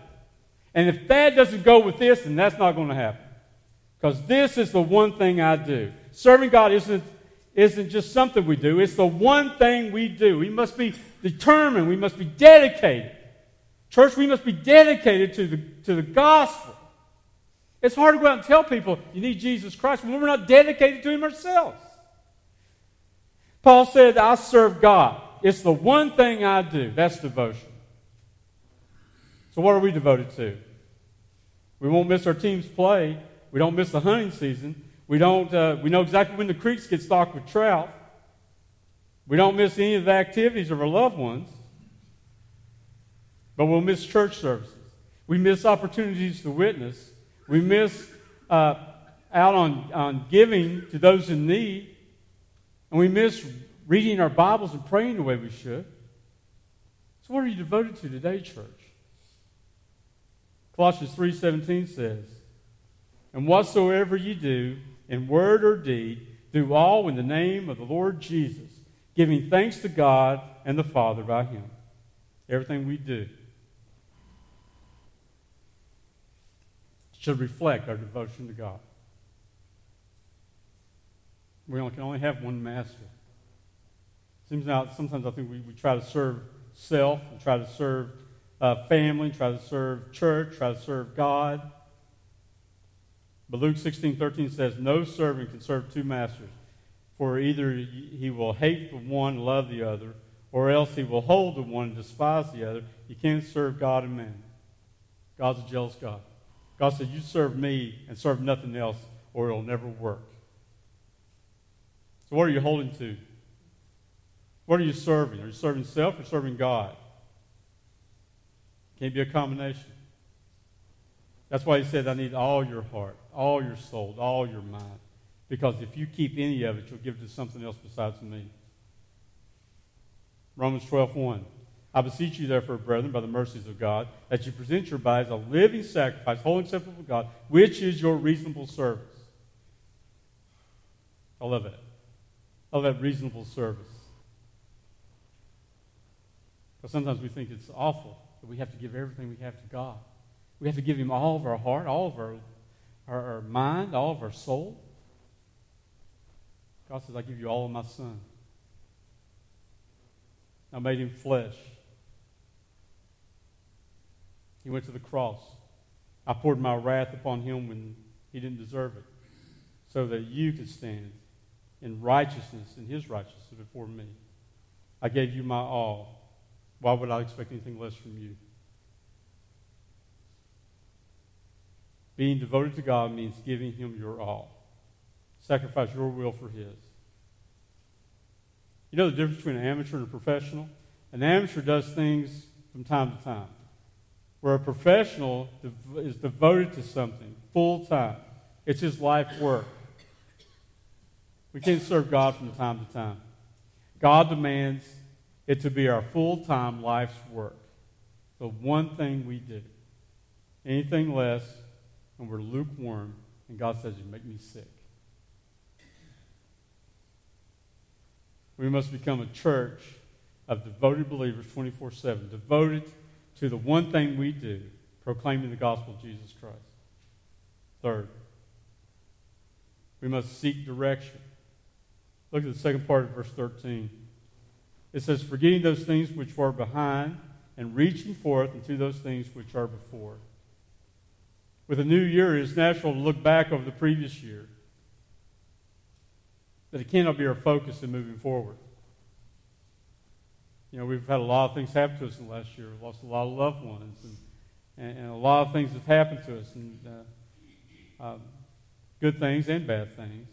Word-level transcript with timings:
And 0.73 0.87
if 0.87 1.07
that 1.07 1.35
doesn't 1.35 1.63
go 1.63 1.79
with 1.79 1.97
this, 1.97 2.21
then 2.21 2.35
that's 2.35 2.57
not 2.57 2.73
going 2.73 2.89
to 2.89 2.95
happen. 2.95 3.25
Because 3.99 4.21
this 4.23 4.57
is 4.57 4.71
the 4.71 4.81
one 4.81 5.17
thing 5.17 5.41
I 5.41 5.55
do. 5.55 5.91
Serving 6.11 6.49
God 6.49 6.71
isn't, 6.71 7.03
isn't 7.53 7.89
just 7.89 8.13
something 8.13 8.45
we 8.45 8.55
do, 8.55 8.79
it's 8.79 8.95
the 8.95 9.05
one 9.05 9.57
thing 9.57 9.91
we 9.91 10.07
do. 10.07 10.39
We 10.39 10.49
must 10.49 10.77
be 10.77 10.93
determined, 11.21 11.89
we 11.89 11.97
must 11.97 12.17
be 12.17 12.25
dedicated. 12.25 13.15
Church, 13.89 14.15
we 14.15 14.27
must 14.27 14.45
be 14.45 14.51
dedicated 14.51 15.33
to 15.33 15.47
the, 15.47 15.57
to 15.85 15.95
the 15.95 16.01
gospel. 16.03 16.75
It's 17.81 17.95
hard 17.95 18.15
to 18.15 18.21
go 18.21 18.27
out 18.27 18.39
and 18.39 18.47
tell 18.47 18.63
people 18.63 18.99
you 19.13 19.21
need 19.21 19.39
Jesus 19.39 19.75
Christ 19.75 20.03
when 20.03 20.19
we're 20.19 20.27
not 20.27 20.47
dedicated 20.47 21.01
to 21.03 21.09
Him 21.09 21.23
ourselves. 21.23 21.81
Paul 23.61 23.85
said, 23.85 24.17
I 24.17 24.35
serve 24.35 24.79
God. 24.79 25.21
It's 25.41 25.61
the 25.61 25.71
one 25.71 26.11
thing 26.15 26.43
I 26.43 26.61
do. 26.61 26.91
That's 26.91 27.19
devotion. 27.19 27.67
So, 29.59 29.63
what 29.63 29.75
are 29.75 29.79
we 29.79 29.91
devoted 29.91 30.29
to? 30.37 30.57
We 31.81 31.89
won't 31.89 32.07
miss 32.07 32.25
our 32.25 32.33
team's 32.33 32.65
play. 32.65 33.21
We 33.51 33.59
don't 33.59 33.75
miss 33.75 33.91
the 33.91 33.99
hunting 33.99 34.31
season. 34.31 34.89
We, 35.05 35.17
don't, 35.17 35.53
uh, 35.53 35.75
we 35.83 35.89
know 35.89 35.99
exactly 35.99 36.37
when 36.37 36.47
the 36.47 36.53
creeks 36.53 36.87
get 36.87 37.01
stocked 37.01 37.35
with 37.35 37.45
trout. 37.45 37.89
We 39.27 39.35
don't 39.35 39.57
miss 39.57 39.77
any 39.77 39.95
of 39.95 40.05
the 40.05 40.11
activities 40.11 40.71
of 40.71 40.79
our 40.79 40.87
loved 40.87 41.17
ones. 41.17 41.49
But 43.57 43.65
we'll 43.65 43.81
miss 43.81 44.05
church 44.05 44.37
services. 44.37 44.73
We 45.27 45.37
miss 45.37 45.65
opportunities 45.65 46.41
to 46.43 46.51
witness. 46.51 47.11
We 47.49 47.59
miss 47.59 48.09
uh, 48.49 48.75
out 49.33 49.55
on, 49.55 49.91
on 49.91 50.25
giving 50.31 50.87
to 50.91 50.99
those 50.99 51.29
in 51.29 51.47
need. 51.47 51.97
And 52.91 52.97
we 52.97 53.09
miss 53.09 53.45
reading 53.87 54.21
our 54.21 54.29
Bibles 54.29 54.71
and 54.71 54.85
praying 54.85 55.17
the 55.17 55.23
way 55.23 55.35
we 55.35 55.49
should. 55.49 55.83
So 57.27 57.33
what 57.33 57.43
are 57.43 57.47
you 57.47 57.55
devoted 57.55 57.97
to 57.97 58.07
today, 58.07 58.39
church? 58.39 58.78
Colossians 60.79 61.13
3:17 61.13 61.87
says, 61.87 62.23
"And 63.33 63.45
whatsoever 63.45 64.15
you 64.15 64.33
do, 64.33 64.79
in 65.09 65.27
word 65.27 65.65
or 65.65 65.75
deed, 65.75 66.25
do 66.53 66.73
all 66.73 67.09
in 67.09 67.17
the 67.17 67.21
name 67.21 67.67
of 67.67 67.77
the 67.77 67.83
Lord 67.83 68.21
Jesus, 68.21 68.79
giving 69.13 69.49
thanks 69.49 69.81
to 69.81 69.89
God 69.89 70.39
and 70.63 70.79
the 70.79 70.85
Father 70.85 71.21
by 71.21 71.43
him." 71.43 71.69
Everything 72.47 72.87
we 72.87 72.95
do 72.95 73.27
should 77.11 77.39
reflect 77.39 77.89
our 77.89 77.97
devotion 77.97 78.47
to 78.47 78.53
God. 78.53 78.79
We 81.67 81.79
can 81.89 81.99
only 81.99 82.19
have 82.19 82.41
one 82.41 82.63
master. 82.63 83.09
Seems 84.47 84.65
now 84.65 84.87
sometimes 84.87 85.25
I 85.25 85.31
think 85.31 85.51
we, 85.51 85.59
we 85.59 85.73
try 85.73 85.95
to 85.95 86.01
serve 86.01 86.41
self, 86.73 87.21
and 87.31 87.41
try 87.41 87.57
to 87.57 87.67
serve 87.67 88.11
uh, 88.61 88.87
family, 88.87 89.31
try 89.31 89.51
to 89.51 89.61
serve 89.61 90.11
church, 90.11 90.57
try 90.57 90.73
to 90.73 90.79
serve 90.79 91.15
God. 91.15 91.61
But 93.49 93.61
Luke 93.61 93.77
16, 93.77 94.17
13 94.17 94.49
says, 94.49 94.75
No 94.77 95.03
servant 95.03 95.51
can 95.51 95.61
serve 95.61 95.93
two 95.93 96.03
masters, 96.03 96.49
for 97.17 97.39
either 97.39 97.73
he 97.73 98.29
will 98.29 98.53
hate 98.53 98.91
the 98.91 98.97
one 98.97 99.35
and 99.35 99.45
love 99.45 99.69
the 99.69 99.83
other, 99.83 100.13
or 100.51 100.69
else 100.69 100.95
he 100.95 101.03
will 101.03 101.21
hold 101.21 101.55
the 101.55 101.61
one 101.61 101.87
and 101.87 101.95
despise 101.95 102.51
the 102.51 102.69
other. 102.69 102.83
You 103.07 103.15
can't 103.15 103.43
serve 103.43 103.79
God 103.79 104.03
and 104.03 104.17
man. 104.17 104.43
God's 105.37 105.59
a 105.59 105.69
jealous 105.69 105.95
God. 105.95 106.21
God 106.77 106.89
said, 106.89 107.07
You 107.07 107.21
serve 107.21 107.57
me 107.57 108.05
and 108.07 108.17
serve 108.17 108.41
nothing 108.41 108.75
else, 108.75 108.97
or 109.33 109.49
it'll 109.49 109.63
never 109.63 109.87
work. 109.87 110.21
So, 112.29 112.35
what 112.35 112.43
are 112.43 112.51
you 112.51 112.61
holding 112.61 112.91
to? 112.97 113.17
What 114.65 114.79
are 114.79 114.83
you 114.83 114.93
serving? 114.93 115.41
Are 115.41 115.47
you 115.47 115.51
serving 115.51 115.85
self 115.85 116.19
or 116.19 116.23
serving 116.23 116.57
God? 116.57 116.95
Can't 118.99 119.13
be 119.13 119.21
a 119.21 119.25
combination. 119.25 119.91
That's 121.49 121.65
why 121.65 121.79
he 121.79 121.85
said, 121.85 122.07
I 122.07 122.13
need 122.13 122.33
all 122.33 122.63
your 122.63 122.83
heart, 122.83 123.17
all 123.33 123.63
your 123.63 123.77
soul, 123.77 124.15
all 124.19 124.47
your 124.47 124.61
mind. 124.61 124.99
Because 125.47 125.75
if 125.81 125.97
you 125.97 126.05
keep 126.05 126.33
any 126.37 126.63
of 126.63 126.77
it, 126.77 126.85
you'll 126.89 126.99
give 126.99 127.15
it 127.15 127.21
to 127.25 127.29
something 127.29 127.63
else 127.63 127.77
besides 127.81 128.21
me. 128.21 128.49
Romans 130.55 130.85
12, 130.85 131.15
1. 131.15 131.45
I 131.91 132.01
beseech 132.01 132.37
you, 132.37 132.45
therefore, 132.45 132.77
brethren, 132.77 133.11
by 133.11 133.21
the 133.21 133.27
mercies 133.27 133.65
of 133.65 133.79
God, 133.79 134.07
that 134.27 134.45
you 134.45 134.51
present 134.51 134.91
your 134.91 134.99
bodies 134.99 135.31
a 135.31 135.35
living 135.35 135.81
sacrifice, 135.81 136.39
holy 136.41 136.59
and 136.59 136.65
acceptable 136.67 137.01
to 137.01 137.07
God, 137.07 137.27
which 137.47 137.81
is 137.81 137.99
your 137.99 138.15
reasonable 138.15 138.67
service. 138.67 139.05
I 141.41 141.45
love 141.45 141.65
it. 141.65 141.79
I 142.71 142.77
love 142.77 142.83
that 142.83 143.01
reasonable 143.01 143.45
service. 143.45 143.87
Because 146.77 146.91
sometimes 146.91 147.21
we 147.21 147.29
think 147.29 147.49
it's 147.49 147.71
awful 147.73 148.19
we 148.49 148.57
have 148.57 148.71
to 148.71 148.77
give 148.77 148.95
everything 148.95 149.29
we 149.29 149.37
have 149.43 149.59
to 149.61 149.67
God. 149.67 149.97
We 150.59 150.67
have 150.67 150.75
to 150.75 150.81
give 150.81 150.97
Him 150.97 151.11
all 151.11 151.35
of 151.35 151.45
our 151.45 151.57
heart, 151.57 151.85
all 151.87 152.07
of 152.07 152.17
our, 152.17 152.35
our, 153.07 153.33
our 153.33 153.41
mind, 153.41 153.95
all 153.95 154.11
of 154.11 154.23
our 154.23 154.31
soul. 154.31 154.83
God 156.89 157.03
says, 157.03 157.15
I 157.15 157.21
give 157.21 157.39
you 157.39 157.47
all 157.47 157.65
of 157.65 157.71
my 157.71 157.83
Son. 157.83 158.19
I 160.73 160.79
made 160.79 160.99
Him 160.99 161.11
flesh. 161.11 161.55
He 164.63 164.69
went 164.69 164.85
to 164.85 164.91
the 164.91 164.99
cross. 164.99 165.41
I 166.25 166.33
poured 166.33 166.59
my 166.59 166.75
wrath 166.75 167.13
upon 167.13 167.41
Him 167.41 167.67
when 167.67 167.95
He 168.31 168.39
didn't 168.39 168.57
deserve 168.57 168.97
it, 168.97 169.05
so 169.87 170.07
that 170.07 170.21
you 170.21 170.53
could 170.53 170.69
stand 170.69 171.11
in 171.81 172.01
righteousness, 172.01 172.75
in 172.77 172.87
His 172.87 173.09
righteousness 173.09 173.45
before 173.57 173.87
me. 173.87 174.05
I 175.01 175.09
gave 175.09 175.33
you 175.33 175.43
my 175.43 175.59
all. 175.59 176.18
Why 176.79 176.93
would 176.93 177.11
I 177.11 177.21
expect 177.21 177.51
anything 177.51 177.79
less 177.79 177.93
from 177.93 178.17
you? 178.17 178.35
Being 182.15 182.39
devoted 182.39 182.75
to 182.75 182.81
God 182.81 183.13
means 183.13 183.35
giving 183.45 183.73
Him 183.73 183.97
your 183.97 184.21
all. 184.21 184.55
Sacrifice 185.41 185.93
your 185.93 186.09
will 186.09 186.31
for 186.31 186.49
His. 186.49 186.75
You 188.91 188.97
know 188.97 189.09
the 189.09 189.15
difference 189.15 189.37
between 189.37 189.57
an 189.57 189.65
amateur 189.65 189.97
and 189.97 190.07
a 190.07 190.09
professional? 190.09 190.67
An 191.11 191.23
amateur 191.23 191.61
does 191.61 191.87
things 191.89 192.45
from 192.71 192.83
time 192.83 193.15
to 193.17 193.23
time, 193.23 193.47
where 194.41 194.55
a 194.55 194.59
professional 194.59 195.49
is 195.97 196.15
devoted 196.15 196.73
to 196.73 196.83
something 196.83 197.35
full 197.53 197.85
time. 197.85 198.17
It's 198.65 198.81
his 198.81 198.99
life 198.99 199.39
work. 199.39 199.65
We 201.53 201.61
can't 201.61 201.81
serve 201.81 202.11
God 202.11 202.35
from 202.35 202.51
time 202.53 202.85
to 202.85 202.93
time. 202.93 203.21
God 203.99 204.29
demands 204.29 204.85
it 205.49 205.61
to 205.61 205.71
be 205.71 205.89
our 205.89 206.03
full 206.03 206.45
time 206.45 206.83
life's 206.83 207.17
work. 207.31 207.57
The 208.37 208.47
one 208.47 208.95
thing 208.95 209.25
we 209.25 209.39
do. 209.39 209.63
Anything 210.63 211.15
less, 211.15 211.41
and 212.19 212.29
we're 212.29 212.39
lukewarm, 212.39 213.15
and 213.49 213.57
God 213.57 213.81
says, 213.81 213.95
You 213.97 214.03
make 214.11 214.23
me 214.23 214.37
sick. 214.37 214.69
We 218.57 218.69
must 218.69 218.91
become 218.91 219.21
a 219.21 219.25
church 219.25 219.81
of 220.47 220.63
devoted 220.63 221.09
believers 221.09 221.47
24 221.51 221.93
7, 221.93 222.29
devoted 222.29 222.83
to 223.39 223.49
the 223.49 223.57
one 223.57 223.91
thing 223.91 224.19
we 224.19 224.31
do, 224.31 224.61
proclaiming 225.03 225.49
the 225.49 225.55
gospel 225.55 225.95
of 225.95 226.01
Jesus 226.01 226.31
Christ. 226.39 226.57
Third, 227.81 228.07
we 229.99 230.09
must 230.09 230.39
seek 230.39 230.63
direction. 230.63 231.17
Look 232.31 232.43
at 232.43 232.53
the 232.53 232.59
second 232.59 232.85
part 232.85 233.05
of 233.05 233.09
verse 233.09 233.29
13. 233.29 233.89
It 234.93 235.03
says, 235.03 235.23
Forgetting 235.23 235.61
those 235.61 235.83
things 235.83 236.11
which 236.11 236.35
were 236.35 236.51
behind 236.51 237.17
and 237.57 237.75
reaching 237.75 238.15
forth 238.15 238.53
into 238.53 238.77
those 238.77 238.95
things 238.97 239.27
which 239.33 239.53
are 239.55 239.67
before. 239.67 240.17
With 241.67 241.79
a 241.79 241.85
new 241.85 242.01
year, 242.01 242.37
it 242.37 242.43
is 242.43 242.55
natural 242.57 242.93
to 242.93 242.99
look 242.99 243.21
back 243.21 243.51
over 243.51 243.63
the 243.63 243.71
previous 243.71 244.23
year. 244.23 244.49
But 246.71 246.81
it 246.81 246.87
cannot 246.87 247.17
be 247.17 247.27
our 247.27 247.35
focus 247.35 247.83
in 247.83 247.91
moving 247.91 248.17
forward. 248.17 248.57
You 250.71 250.79
know, 250.79 250.85
we've 250.85 251.07
had 251.07 251.19
a 251.19 251.23
lot 251.23 251.49
of 251.49 251.55
things 251.55 251.73
happen 251.73 251.97
to 251.99 252.07
us 252.07 252.19
in 252.19 252.27
the 252.27 252.31
last 252.31 252.57
year. 252.57 252.69
We've 252.69 252.81
lost 252.81 253.03
a 253.03 253.07
lot 253.07 253.23
of 253.23 253.33
loved 253.33 253.63
ones, 253.63 253.97
and, 254.03 254.17
and, 254.77 254.97
and 254.99 255.09
a 255.09 255.15
lot 255.15 255.47
of 255.47 255.53
things 255.53 255.71
have 255.73 255.85
happened 255.85 256.23
to 256.25 256.39
us, 256.39 256.53
and 256.55 256.79
uh, 257.99 258.03
um, 258.03 258.21
good 259.01 259.19
things 259.19 259.49
and 259.49 259.65
bad 259.65 259.95
things. 259.95 260.27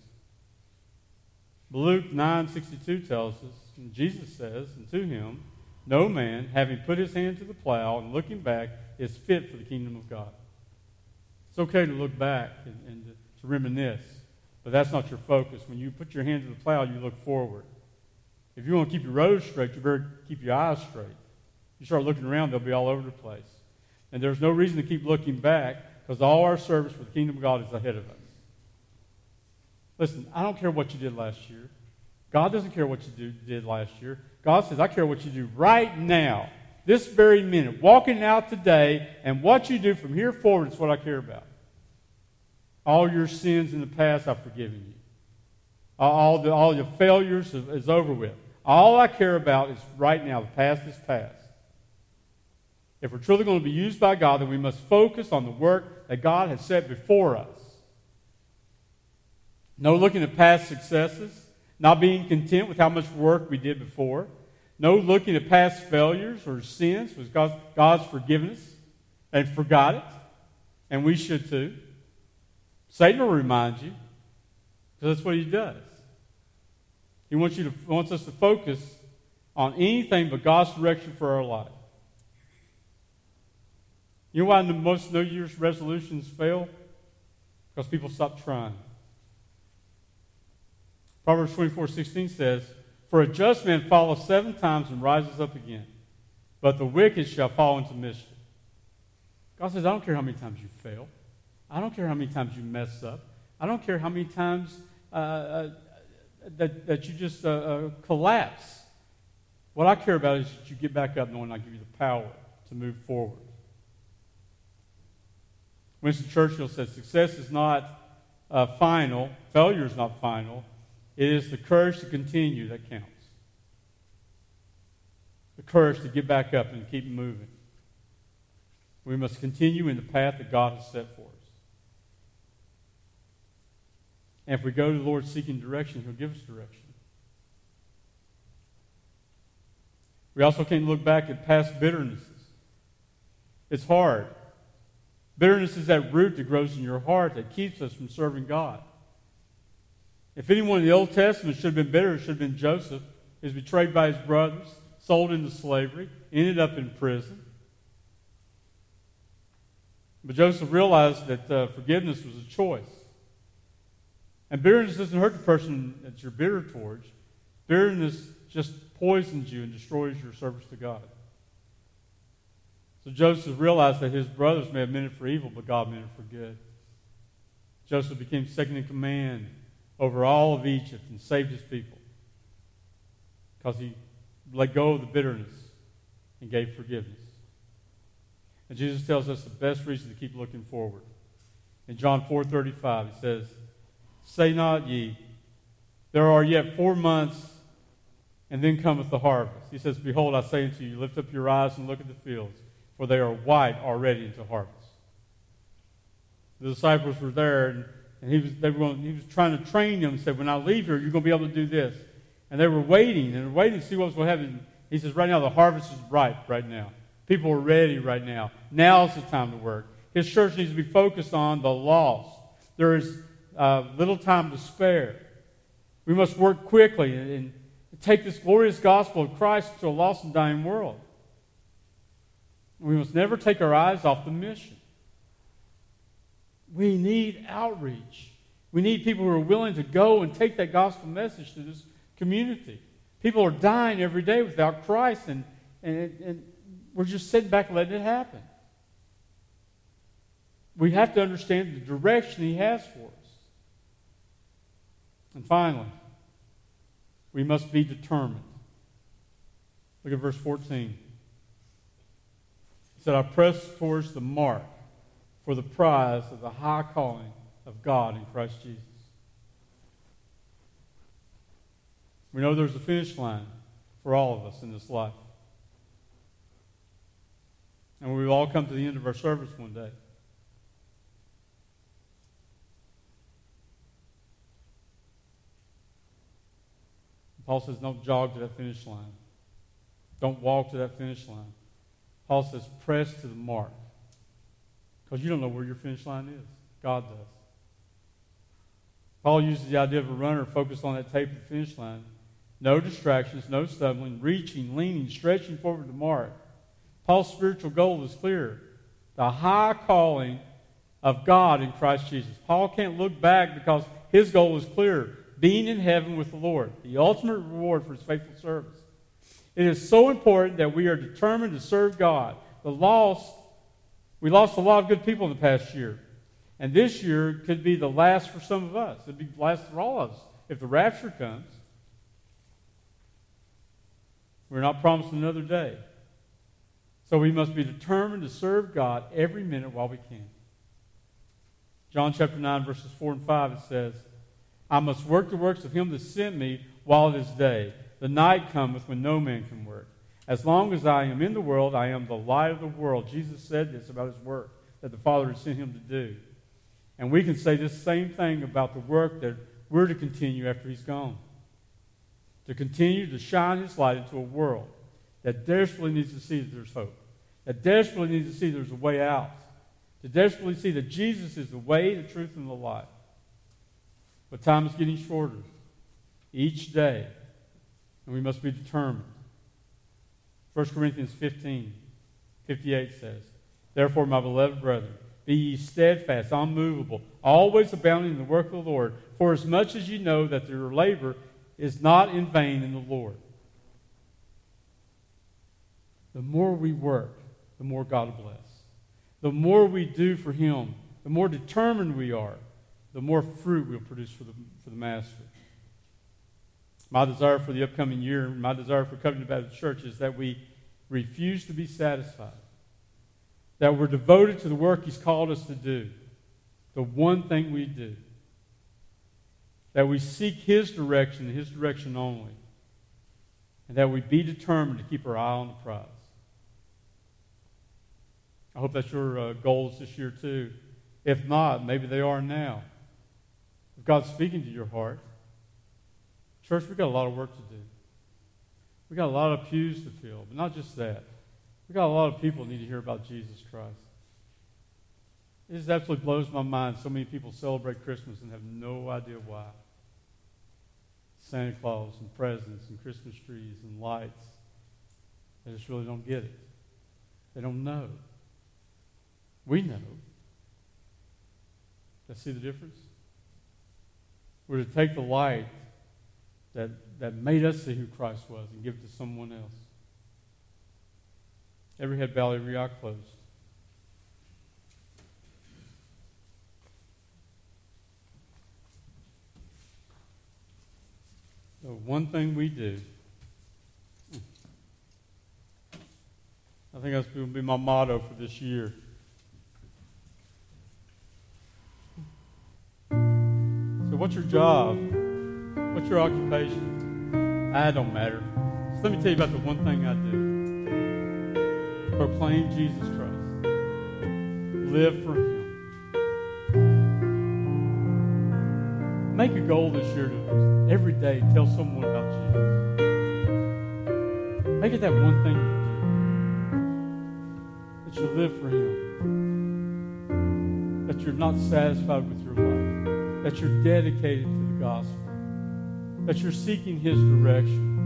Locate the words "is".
8.99-9.17, 27.67-27.73, 40.71-40.79, 47.55-47.67, 47.69-47.89, 49.71-49.79, 50.87-50.95, 110.39-110.47, 117.35-117.51, 119.85-119.97, 121.33-121.51, 145.77-145.87, 215.93-215.99, 222.97-223.19, 296.29-296.47, 308.05-308.15, 314.57-314.65, 319.67-319.89, 347.21-347.29, 371.37-371.51, 374.67-374.73, 391.59-391.83, 409.83-409.99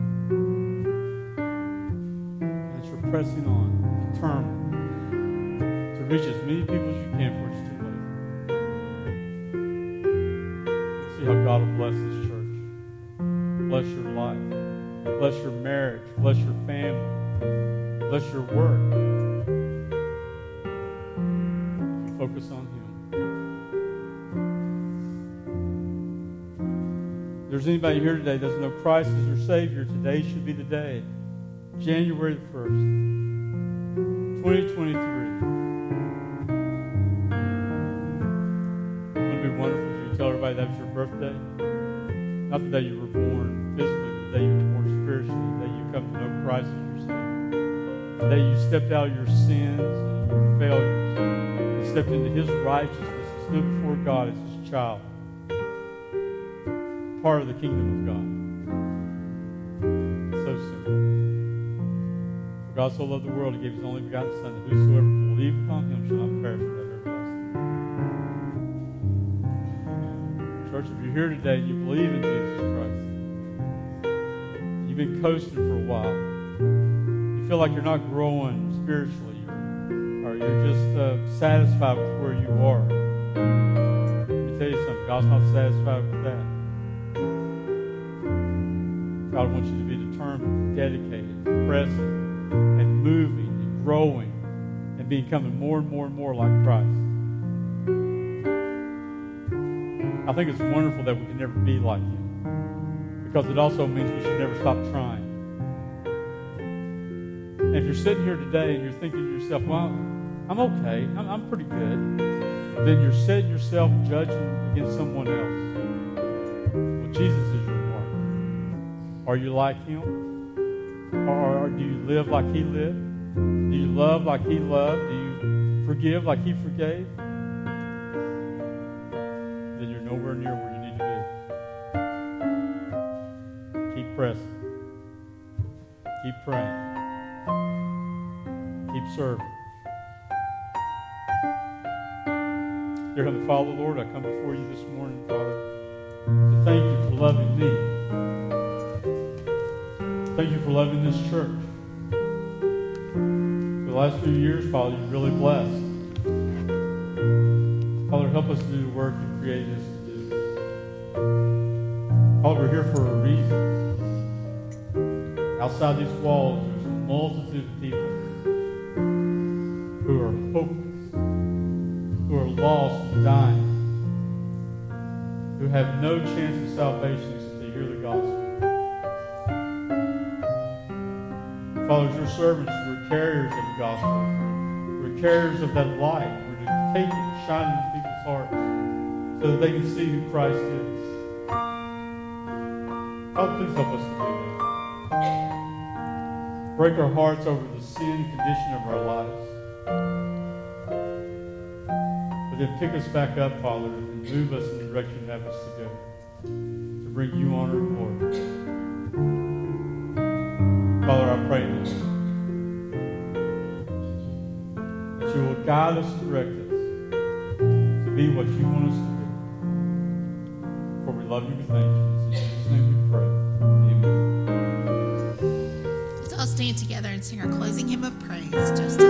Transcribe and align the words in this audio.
that 2.38 2.84
you're 2.84 3.10
pressing 3.10 3.46
on, 3.46 4.12
determined 4.12 5.96
to 5.96 6.04
reach 6.04 6.26
as 6.26 6.42
many 6.44 6.60
people 6.60 6.90
as 6.90 6.96
you 6.96 7.10
can 7.12 7.32
before 7.32 7.48
it's 7.48 7.62
too 7.66 7.76
late. 7.82 8.02
See 11.16 11.24
how 11.24 11.36
God 11.44 11.58
will 11.62 11.74
bless 11.78 11.94
this 11.94 12.28
church, 12.28 12.52
bless 13.70 13.86
your 13.86 14.08
life, 14.12 14.46
bless 15.18 15.34
your 15.42 15.52
marriage, 15.52 16.06
bless 16.18 16.36
your 16.36 16.56
family, 16.66 17.08
bless 18.10 18.24
your 18.34 18.42
work. 18.42 18.80
Focus 22.18 22.50
on 22.50 22.68
anybody 27.70 28.00
here 28.00 28.16
today 28.16 28.36
that 28.36 28.48
doesn't 28.48 28.60
know 28.60 28.72
Christ 28.82 29.10
as 29.10 29.26
their 29.26 29.38
Savior, 29.46 29.84
today 29.84 30.22
should 30.22 30.44
be 30.44 30.52
the 30.52 30.64
day, 30.64 31.04
January 31.78 32.34
the 32.34 32.40
1st, 32.52 34.42
2023. 34.42 34.90
Wouldn't 39.14 39.38
it 39.38 39.42
be 39.44 39.50
wonderful 39.56 39.86
if 39.86 40.10
you 40.10 40.18
tell 40.18 40.28
everybody 40.30 40.54
that 40.56 40.68
was 40.68 40.78
your 40.78 40.88
birthday? 40.88 41.32
Not 42.50 42.58
the 42.58 42.70
day 42.70 42.80
you 42.80 42.98
were 42.98 43.06
born 43.06 43.76
physically, 43.76 44.02
but 44.02 44.32
the 44.32 44.38
day 44.38 44.44
you 44.44 44.52
were 44.52 44.70
born 44.72 44.86
spiritually, 45.04 45.46
the 45.54 45.62
day 45.64 45.70
you 45.70 45.84
come 45.92 46.04
to 46.12 46.16
know 46.18 46.30
Christ 46.44 46.66
as 46.66 46.74
your 46.74 46.98
Savior, 47.06 48.18
the 48.18 48.26
day 48.34 48.40
you 48.42 48.56
stepped 48.66 48.90
out 48.90 49.06
of 49.06 49.14
your 49.14 49.28
sins 49.46 49.78
and 49.78 50.28
your 50.28 50.58
failures 50.58 51.18
and 51.20 51.86
stepped 51.86 52.08
into 52.08 52.30
His 52.30 52.50
righteousness 52.66 53.28
and 53.30 53.42
stood 53.46 53.64
before 53.76 53.94
God 54.04 54.26
as 54.28 54.34
His 54.58 54.70
child. 54.70 55.00
Part 57.22 57.42
of 57.42 57.48
the 57.48 57.54
kingdom 57.54 57.86
of 58.00 58.06
God. 58.08 58.26
It's 60.32 60.42
so 60.42 60.52
simple. 60.70 60.96
For 62.66 62.72
God 62.74 62.90
so 62.96 63.04
loved 63.04 63.24
the 63.26 63.32
world, 63.32 63.52
He 63.54 63.60
gave 63.60 63.74
His 63.74 63.84
only 63.84 64.00
begotten 64.00 64.32
Son, 64.40 64.54
that 64.54 64.62
whosoever 64.70 65.02
believeth 65.02 65.68
on 65.68 65.90
Him 65.90 66.08
shall 66.08 66.16
not 66.16 66.40
perish 66.40 66.62
but 66.62 66.78
have 66.80 66.90
everlasting. 66.96 67.52
Church, 70.72 70.86
if 70.86 70.96
you're 71.04 71.12
here 71.12 71.28
today 71.28 71.56
and 71.58 71.68
you 71.68 71.74
believe 71.84 72.10
in 72.10 72.22
Jesus 72.22 72.60
Christ, 72.72 73.04
you've 74.88 74.96
been 74.96 75.20
coasting 75.20 75.56
for 75.56 75.76
a 75.76 75.84
while, 75.84 76.14
you 76.16 77.44
feel 77.48 77.58
like 77.58 77.72
you're 77.72 77.82
not 77.82 78.00
growing 78.08 78.72
spiritually, 78.82 79.36
or 80.24 80.36
you're 80.36 80.64
just 80.72 80.96
uh, 80.96 81.18
satisfied 81.38 81.98
with 81.98 82.18
where 82.22 82.32
you 82.32 82.48
are. 82.64 82.80
Let 84.24 84.28
me 84.30 84.56
tell 84.58 84.68
you 84.70 84.80
something 84.86 85.06
God's 85.06 85.26
not 85.26 85.42
satisfied 85.52 86.02
with 86.10 86.24
that. 86.24 86.49
God 89.40 89.52
wants 89.54 89.70
you 89.70 89.78
to 89.78 89.84
be 89.84 89.96
determined, 89.96 90.76
dedicated, 90.76 91.44
present, 91.66 91.98
and 92.52 93.02
moving, 93.02 93.46
and 93.46 93.82
growing, 93.82 94.30
and 94.98 95.08
becoming 95.08 95.58
more 95.58 95.78
and 95.78 95.88
more 95.88 96.04
and 96.04 96.14
more 96.14 96.34
like 96.34 96.52
Christ. 96.62 97.00
I 100.28 100.34
think 100.34 100.50
it's 100.50 100.60
wonderful 100.60 101.04
that 101.04 101.18
we 101.18 101.24
can 101.24 101.38
never 101.38 101.54
be 101.54 101.78
like 101.78 102.02
Him 102.02 103.22
because 103.32 103.50
it 103.50 103.58
also 103.58 103.86
means 103.86 104.10
we 104.10 104.20
should 104.20 104.38
never 104.38 104.54
stop 104.56 104.76
trying. 104.92 105.24
And 107.60 107.76
if 107.76 107.84
you're 107.84 107.94
sitting 107.94 108.24
here 108.24 108.36
today 108.36 108.74
and 108.74 108.84
you're 108.84 108.92
thinking 108.92 109.24
to 109.24 109.42
yourself, 109.42 109.62
well, 109.62 109.86
I'm 110.50 110.60
okay, 110.60 111.04
I'm, 111.16 111.30
I'm 111.30 111.48
pretty 111.48 111.64
good, 111.64 112.18
then 112.84 113.00
you're 113.00 113.14
setting 113.24 113.48
yourself 113.48 113.90
judging 114.06 114.70
against 114.72 114.98
someone 114.98 115.28
else. 115.28 116.74
Well, 116.74 117.12
Jesus 117.14 117.54
is 117.54 117.66
your. 117.66 117.79
Are 119.30 119.36
you 119.36 119.54
like 119.54 119.76
Him? 119.86 120.02
Or, 121.12 121.58
or 121.58 121.68
do 121.68 121.80
you 121.80 122.02
live 122.04 122.26
like 122.26 122.52
He 122.52 122.64
lived? 122.64 122.98
Do 123.36 123.76
you 123.76 123.86
love 123.86 124.24
like 124.24 124.44
He 124.44 124.58
loved? 124.58 125.02
Do 125.08 125.14
you 125.14 125.86
forgive 125.86 126.24
like 126.24 126.42
He 126.44 126.52
forgave? 126.52 127.06
Then 129.78 129.88
you're 129.88 130.00
nowhere 130.00 130.34
near 130.34 130.52
where 130.52 130.72
you 130.74 130.80
need 130.80 130.98
to 130.98 131.04
be. 133.94 134.02
Keep 134.02 134.16
pressing. 134.16 134.54
Keep 136.24 136.34
praying. 136.44 136.74
Keep 138.92 139.06
serving. 139.14 139.46
Dear 143.14 143.26
Heavenly 143.26 143.46
Father, 143.46 143.70
Lord, 143.70 144.00
I 144.00 144.04
come 144.06 144.22
before 144.22 144.56
you 144.56 144.68
this 144.74 144.82
morning, 144.88 145.24
Father, 145.28 145.54
to 146.26 146.62
thank 146.64 146.82
you 146.82 146.96
for 147.04 147.14
loving 147.14 147.56
me. 147.56 147.90
Thank 150.40 150.52
you 150.52 150.60
for 150.60 150.70
loving 150.70 151.04
this 151.04 151.20
church. 151.28 151.52
For 152.08 152.16
the 153.90 153.92
last 153.94 154.18
few 154.24 154.32
years, 154.32 154.70
Father, 154.72 154.96
you've 154.96 155.12
really 155.12 155.32
blessed. 155.32 155.82
Father, 158.10 158.30
help 158.30 158.48
us 158.48 158.58
to 158.58 158.64
do 158.64 158.84
the 158.84 158.88
work 158.88 159.12
you 159.20 159.26
created 159.38 159.74
us 159.76 159.84
to 159.84 159.98
do. 160.06 160.30
Father, 162.42 162.60
we're 162.60 162.70
here 162.70 162.84
for 162.84 163.06
a 163.06 163.14
reason. 163.20 163.60
Outside 165.60 165.98
these 165.98 166.08
walls, 166.22 166.64
there's 166.72 166.86
a 166.86 166.88
multitude 166.88 167.66
of 167.66 167.80
people 167.82 168.08
who 170.06 170.22
are 170.22 170.32
hopeless, 170.54 171.12
who 172.28 172.34
are 172.38 172.48
lost 172.48 172.98
and 173.12 173.24
dying, 173.26 173.68
who 175.58 175.68
have 175.68 176.00
no 176.00 176.18
chance 176.18 176.70
of 176.70 176.76
salvation 176.76 177.30
except 177.34 177.60
to 177.60 177.70
hear 177.72 177.84
the 177.84 177.96
gospel. 177.96 178.39
Father, 181.90 182.14
your 182.14 182.28
servants, 182.28 182.70
we're 182.86 183.02
carriers 183.08 183.50
of 183.50 183.58
the 183.58 183.74
gospel. 183.76 184.22
We're 185.02 185.20
carriers 185.20 185.60
of 185.60 185.74
that 185.74 185.88
light. 185.98 186.30
We're 186.46 186.58
to 186.64 186.92
take 186.94 187.08
it 187.08 187.46
shine 187.48 187.66
it 187.66 187.74
into 187.74 187.90
people's 187.96 188.22
hearts 188.24 188.54
so 189.42 189.50
that 189.50 189.58
they 189.60 189.72
can 189.72 189.84
see 189.92 190.06
who 190.06 190.20
Christ 190.30 190.54
is. 190.56 191.50
Father, 193.34 193.54
please 193.58 193.74
help 193.74 193.88
us 193.88 194.04
to 194.04 194.08
do 194.08 194.18
that. 195.10 196.76
Break 196.76 196.94
our 196.96 197.12
hearts 197.12 197.46
over 197.46 197.66
the 197.76 197.82
sin 197.82 198.24
condition 198.36 198.72
of 198.74 198.82
our 198.86 199.02
lives. 199.04 199.48
But 202.52 202.58
then 202.60 202.70
pick 202.78 202.92
us 202.92 203.08
back 203.08 203.36
up, 203.36 203.60
Father, 203.60 203.88
and 203.88 204.22
move 204.30 204.52
us 204.52 204.62
in 204.62 204.78
the 204.78 204.84
direction 204.92 205.24
you 205.24 205.30
have 205.32 205.44
us 205.44 205.56
to 205.64 205.70
go. 205.82 205.90
To 206.44 207.10
bring 207.10 207.34
you 207.36 207.52
honor 207.56 207.78
and 207.78 207.96
glory. 208.20 208.49
Father, 211.10 211.28
I 211.32 211.36
pray 211.48 211.62
this. 211.66 211.90
That 215.18 215.28
you 215.34 215.42
will 215.42 215.60
guide 215.64 215.98
us 215.98 216.06
direct 216.20 216.50
us 216.50 216.68
to 217.58 218.12
be 218.14 218.28
what 218.28 218.46
you 218.46 218.64
want 218.68 218.90
us 218.90 218.94
to 218.94 219.02
be. 219.18 219.26
For 221.04 221.10
we 221.10 221.24
love 221.24 221.44
you 221.50 221.54
and 221.56 221.66
thank 221.66 221.84
you. 221.84 221.90
In 221.90 222.30
Jesus' 222.30 222.66
name 222.70 222.86
we 222.86 222.94
pray. 223.10 223.28
Amen. 223.90 224.14
Let's 226.20 226.32
all 226.32 226.46
stand 226.46 226.78
together 226.78 227.08
and 227.08 227.24
sing 227.24 227.40
our 227.40 227.48
closing 227.48 227.88
hymn 227.88 228.04
of 228.04 228.16
praise 228.20 228.70
just 228.78 229.00